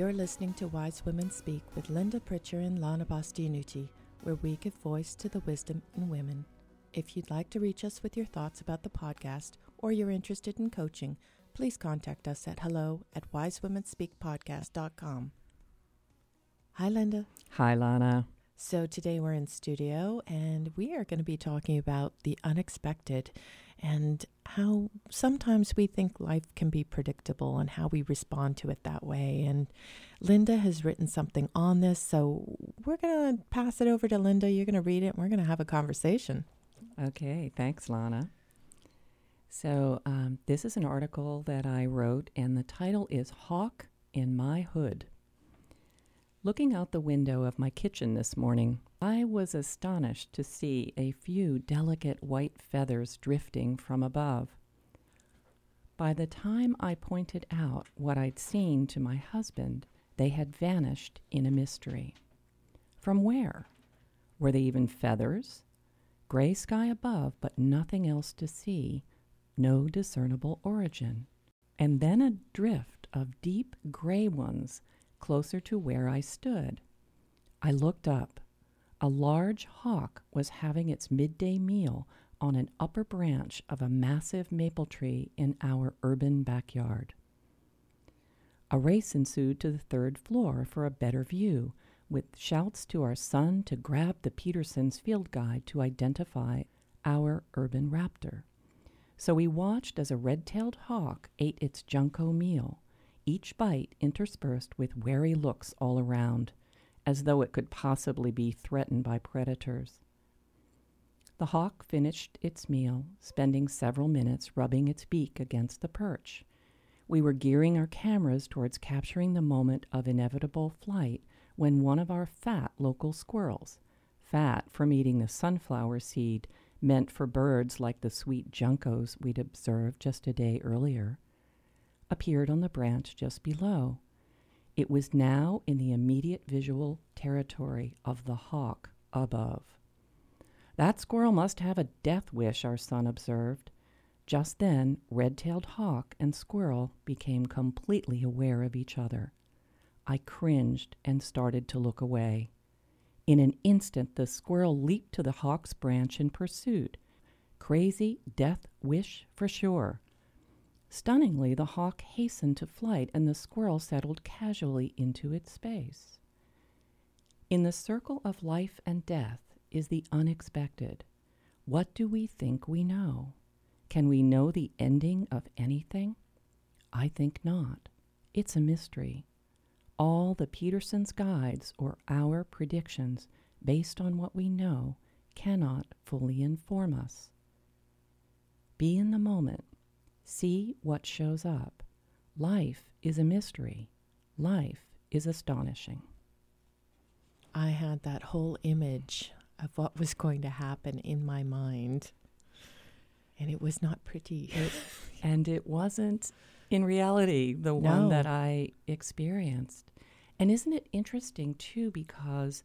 [0.00, 3.86] You're listening to Wise Women Speak with Linda Pritchard and Lana Bastianucci,
[4.22, 6.46] where we give voice to the wisdom in women.
[6.94, 10.58] If you'd like to reach us with your thoughts about the podcast or you're interested
[10.58, 11.18] in coaching,
[11.52, 15.32] please contact us at hello at wisewomenspeakpodcast.com.
[16.72, 17.26] Hi, Linda.
[17.50, 18.26] Hi, Lana.
[18.62, 23.30] So today we're in studio and we are going to be talking about the unexpected
[23.82, 28.84] and how sometimes we think life can be predictable and how we respond to it
[28.84, 29.46] that way.
[29.48, 29.66] And
[30.20, 34.50] Linda has written something on this, so we're going to pass it over to Linda.
[34.50, 36.44] You're going to read it and we're going to have a conversation.
[37.02, 38.28] Okay, thanks, Lana.
[39.48, 44.36] So, um, this is an article that I wrote, and the title is Hawk in
[44.36, 45.06] My Hood.
[46.42, 51.10] Looking out the window of my kitchen this morning, I was astonished to see a
[51.10, 54.48] few delicate white feathers drifting from above.
[55.98, 61.20] By the time I pointed out what I'd seen to my husband, they had vanished
[61.30, 62.14] in a mystery.
[62.98, 63.68] From where?
[64.38, 65.62] Were they even feathers?
[66.28, 69.04] Gray sky above, but nothing else to see,
[69.58, 71.26] no discernible origin.
[71.78, 74.80] And then a drift of deep gray ones
[75.20, 76.80] closer to where I stood.
[77.62, 78.40] I looked up.
[79.00, 82.08] A large hawk was having its midday meal
[82.40, 87.14] on an upper branch of a massive maple tree in our urban backyard.
[88.70, 91.72] A race ensued to the third floor for a better view,
[92.08, 96.62] with shouts to our son to grab the Peterson's field guide to identify
[97.04, 98.42] our urban raptor.
[99.16, 102.80] So we watched as a red tailed hawk ate its Junco meal,
[103.26, 106.52] each bite interspersed with wary looks all around,
[107.06, 110.00] as though it could possibly be threatened by predators.
[111.38, 116.44] The hawk finished its meal, spending several minutes rubbing its beak against the perch.
[117.08, 121.22] We were gearing our cameras towards capturing the moment of inevitable flight
[121.56, 123.78] when one of our fat local squirrels,
[124.22, 126.46] fat from eating the sunflower seed
[126.80, 131.18] meant for birds like the sweet juncos we'd observed just a day earlier,
[132.10, 133.98] appeared on the branch just below.
[134.76, 139.62] It was now in the immediate visual territory of the hawk above.
[140.76, 143.70] That squirrel must have a death wish, our son observed.
[144.26, 149.32] Just then, red tailed hawk and squirrel became completely aware of each other.
[150.06, 152.50] I cringed and started to look away.
[153.26, 156.96] In an instant, the squirrel leaped to the hawk's branch in pursuit.
[157.58, 160.00] Crazy death wish for sure.
[160.92, 166.18] Stunningly, the hawk hastened to flight and the squirrel settled casually into its space.
[167.48, 169.40] In the circle of life and death
[169.70, 171.04] is the unexpected.
[171.64, 173.34] What do we think we know?
[173.88, 176.16] Can we know the ending of anything?
[176.92, 177.88] I think not.
[178.34, 179.26] It's a mystery.
[179.96, 183.28] All the Peterson's guides or our predictions
[183.64, 184.96] based on what we know
[185.36, 187.30] cannot fully inform us.
[188.76, 189.64] Be in the moment
[190.24, 191.82] See what shows up.
[192.38, 193.90] Life is a mystery.
[194.38, 196.02] Life is astonishing.
[197.54, 199.32] I had that whole image
[199.62, 202.12] of what was going to happen in my mind,
[203.38, 204.50] and it was not pretty.
[204.54, 204.72] It,
[205.22, 206.30] and it wasn't,
[206.70, 207.74] in reality, the no.
[207.74, 209.90] one that I experienced.
[210.38, 212.62] And isn't it interesting, too, because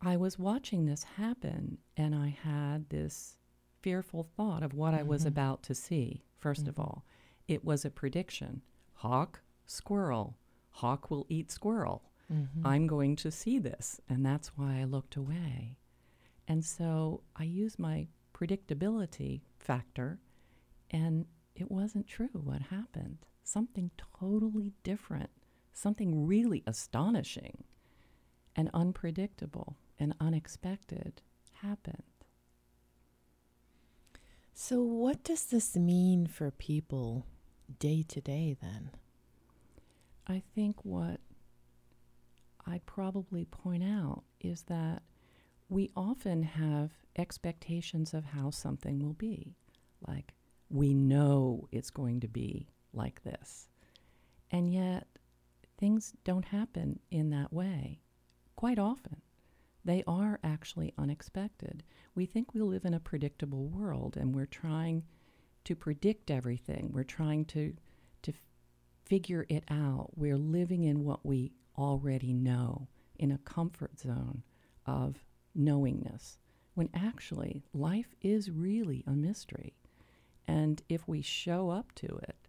[0.00, 3.36] I was watching this happen and I had this
[3.82, 5.00] fearful thought of what mm-hmm.
[5.00, 5.28] I was mm-hmm.
[5.28, 6.68] about to see, 1st mm-hmm.
[6.68, 7.04] of all.
[7.48, 8.62] It was a prediction
[8.94, 10.38] hawk, squirrel.
[10.70, 12.04] Hawk will eat squirrel.
[12.32, 12.66] Mm-hmm.
[12.66, 14.00] I'm going to see this.
[14.08, 15.76] And that's why I looked away.
[16.46, 20.20] And so I used my predictability factor,
[20.90, 23.18] and it wasn't true what happened.
[23.44, 25.30] Something totally different,
[25.72, 27.64] something really astonishing
[28.54, 31.22] and unpredictable and unexpected
[31.54, 32.02] happened.
[34.54, 37.26] So, what does this mean for people
[37.78, 38.90] day to day then?
[40.26, 41.20] I think what
[42.66, 45.02] I'd probably point out is that
[45.68, 49.56] we often have expectations of how something will be.
[50.06, 50.34] Like,
[50.68, 53.68] we know it's going to be like this.
[54.50, 55.06] And yet,
[55.78, 58.00] things don't happen in that way
[58.54, 59.20] quite often
[59.84, 61.82] they are actually unexpected.
[62.14, 65.04] We think we live in a predictable world and we're trying
[65.64, 66.90] to predict everything.
[66.92, 67.74] We're trying to
[68.22, 68.32] to
[69.04, 70.10] figure it out.
[70.16, 72.88] We're living in what we already know
[73.18, 74.42] in a comfort zone
[74.86, 75.24] of
[75.54, 76.38] knowingness.
[76.74, 79.74] When actually life is really a mystery.
[80.46, 82.42] And if we show up to it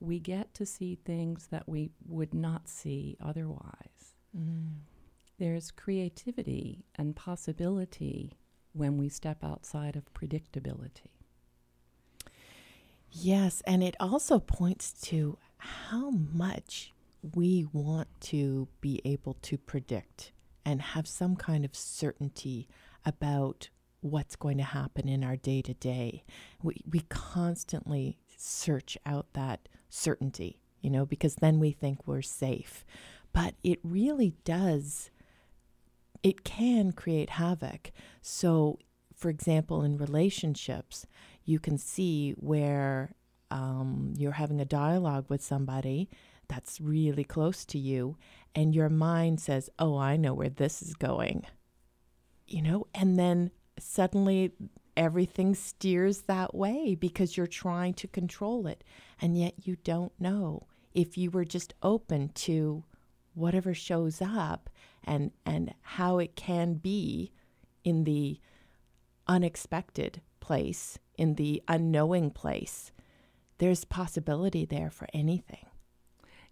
[0.00, 4.14] we get to see things that we would not see otherwise.
[4.36, 4.80] Mm.
[5.38, 8.38] There's creativity and possibility
[8.72, 11.10] when we step outside of predictability.
[13.10, 16.92] Yes, and it also points to how much
[17.34, 20.32] we want to be able to predict
[20.64, 22.68] and have some kind of certainty
[23.04, 23.68] about
[24.00, 26.24] what's going to happen in our day to day.
[26.62, 32.84] We we constantly search out that certainty, you know, because then we think we're safe.
[33.32, 35.10] But it really does
[36.22, 37.90] it can create havoc.
[38.22, 38.78] So,
[39.14, 41.06] for example, in relationships,
[41.44, 43.14] you can see where
[43.50, 46.10] um, you're having a dialogue with somebody
[46.48, 48.16] that's really close to you,
[48.54, 51.44] and your mind says, Oh, I know where this is going.
[52.46, 54.52] You know, and then suddenly
[54.96, 58.84] everything steers that way because you're trying to control it,
[59.20, 60.66] and yet you don't know.
[60.94, 62.84] If you were just open to
[63.36, 64.70] whatever shows up
[65.04, 67.32] and, and how it can be
[67.84, 68.40] in the
[69.28, 72.92] unexpected place, in the unknowing place,
[73.58, 75.66] there's possibility there for anything.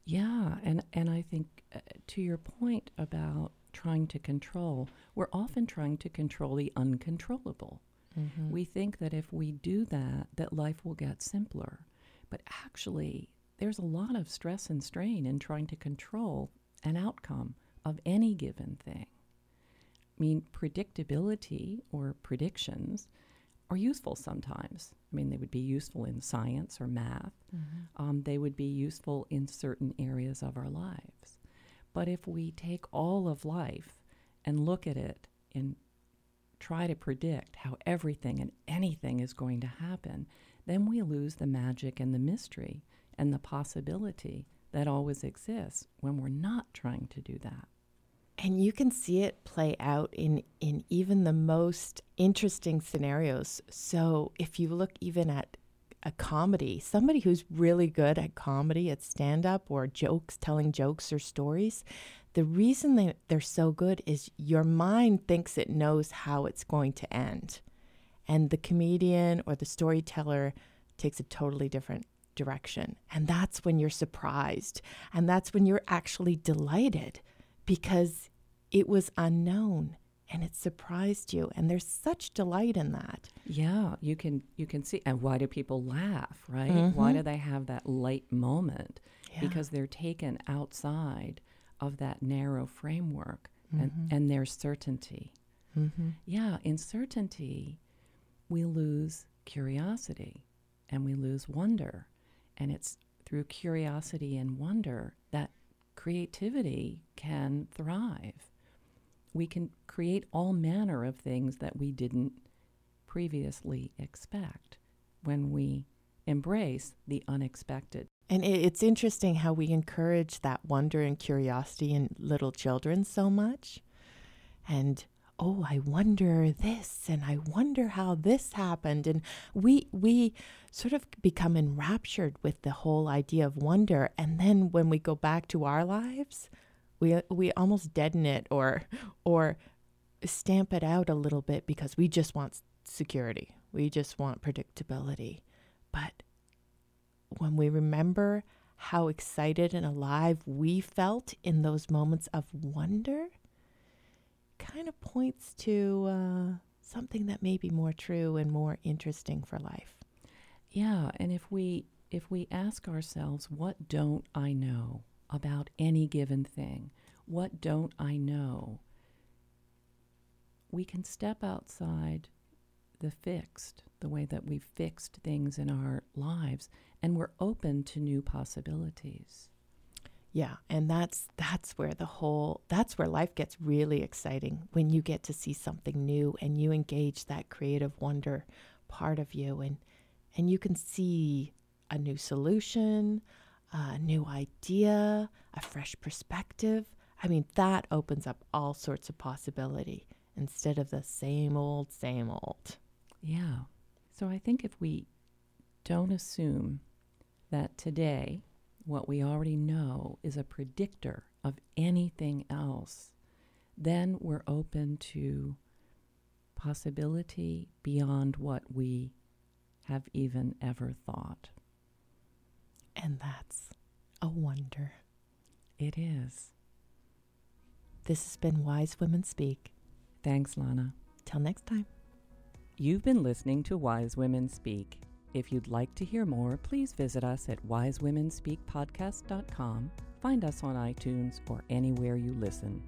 [0.04, 5.66] Yeah, and and I think uh, to your point about trying to control, we're often
[5.66, 7.80] trying to control the uncontrollable.
[8.18, 8.50] Mm-hmm.
[8.50, 11.80] We think that if we do that, that life will get simpler.
[12.30, 16.50] But actually, there's a lot of stress and strain in trying to control
[16.84, 17.54] an outcome
[17.84, 19.06] of any given thing.
[19.06, 23.08] I mean, predictability or predictions
[23.70, 24.92] are useful sometimes.
[25.12, 27.32] I mean, they would be useful in science or math.
[27.54, 28.02] Mm-hmm.
[28.02, 31.38] Um, they would be useful in certain areas of our lives.
[31.92, 33.96] But if we take all of life
[34.44, 35.76] and look at it and
[36.60, 40.26] try to predict how everything and anything is going to happen,
[40.66, 42.84] then we lose the magic and the mystery
[43.18, 47.68] and the possibility that always exists when we're not trying to do that.
[48.36, 53.62] And you can see it play out in, in even the most interesting scenarios.
[53.70, 55.56] So if you look even at
[56.02, 61.12] a comedy, somebody who's really good at comedy, at stand up or jokes, telling jokes
[61.12, 61.84] or stories,
[62.34, 66.92] the reason they, they're so good is your mind thinks it knows how it's going
[66.94, 67.60] to end.
[68.26, 70.52] And the comedian or the storyteller
[70.98, 72.96] takes a totally different direction.
[73.12, 74.80] And that's when you're surprised.
[75.12, 77.20] And that's when you're actually delighted
[77.66, 78.30] because
[78.70, 79.96] it was unknown
[80.30, 84.82] and it surprised you and there's such delight in that Yeah, you can you can
[84.82, 86.70] see and why do people laugh, right?
[86.72, 86.94] Mhm.
[86.94, 89.00] Why do they have that light moment?
[89.32, 89.40] Yeah.
[89.40, 91.40] Because they're taken outside
[91.80, 94.12] of that narrow framework and, Mhm.
[94.12, 95.32] and their certainty.
[95.76, 96.10] mm-hmm.
[96.24, 97.80] Yeah, in certainty,
[98.48, 100.44] we lose curiosity
[100.88, 102.06] and we lose wonder.
[102.56, 105.50] And it's through curiosity and wonder that
[105.96, 108.50] creativity can thrive.
[109.32, 112.32] We can create all manner of things that we didn't
[113.06, 114.76] previously expect
[115.22, 115.86] when we
[116.26, 118.08] embrace the unexpected.
[118.30, 123.80] and it's interesting how we encourage that wonder and curiosity in little children so much
[124.68, 125.04] and
[125.38, 129.06] oh i wonder this and i wonder how this happened.
[129.06, 129.22] And
[129.52, 130.32] we we
[130.70, 134.10] sort of become enraptured with the whole idea of wonder.
[134.18, 136.50] And then when we go back to our lives
[137.00, 138.84] we we almost deaden it or
[139.24, 139.56] or
[140.24, 143.54] stamp it out a little bit because we just want security.
[143.72, 145.40] We just want predictability.
[145.92, 146.22] But
[147.38, 148.44] when we remember
[148.76, 153.26] how excited and alive we felt in those moments of wonder
[154.74, 159.58] kind of points to uh, something that may be more true and more interesting for
[159.60, 159.94] life.
[160.70, 166.44] Yeah, and if we if we ask ourselves, what don't I know about any given
[166.44, 166.90] thing?
[167.26, 168.80] What don't I know?
[170.70, 172.28] We can step outside
[173.00, 176.68] the fixed, the way that we've fixed things in our lives,
[177.02, 179.48] and we're open to new possibilities.
[180.34, 185.00] Yeah, and that's that's where the whole that's where life gets really exciting when you
[185.00, 188.44] get to see something new and you engage that creative wonder
[188.88, 189.76] part of you and
[190.36, 191.54] and you can see
[191.88, 193.22] a new solution,
[193.72, 196.86] a new idea, a fresh perspective.
[197.22, 202.28] I mean, that opens up all sorts of possibility instead of the same old, same
[202.28, 202.76] old.
[203.22, 203.66] Yeah.
[204.18, 205.06] So I think if we
[205.84, 206.80] don't assume
[207.52, 208.42] that today
[208.84, 213.10] what we already know is a predictor of anything else,
[213.76, 215.56] then we're open to
[216.54, 219.12] possibility beyond what we
[219.84, 221.50] have even ever thought.
[222.96, 223.70] And that's
[224.22, 224.92] a wonder.
[225.78, 226.52] It is.
[228.04, 229.72] This has been Wise Women Speak.
[230.22, 230.94] Thanks, Lana.
[231.24, 231.86] Till next time.
[232.76, 235.00] You've been listening to Wise Women Speak.
[235.34, 239.90] If you'd like to hear more, please visit us at wisewomenspeakpodcast.com,
[240.22, 242.80] find us on iTunes, or anywhere you listen.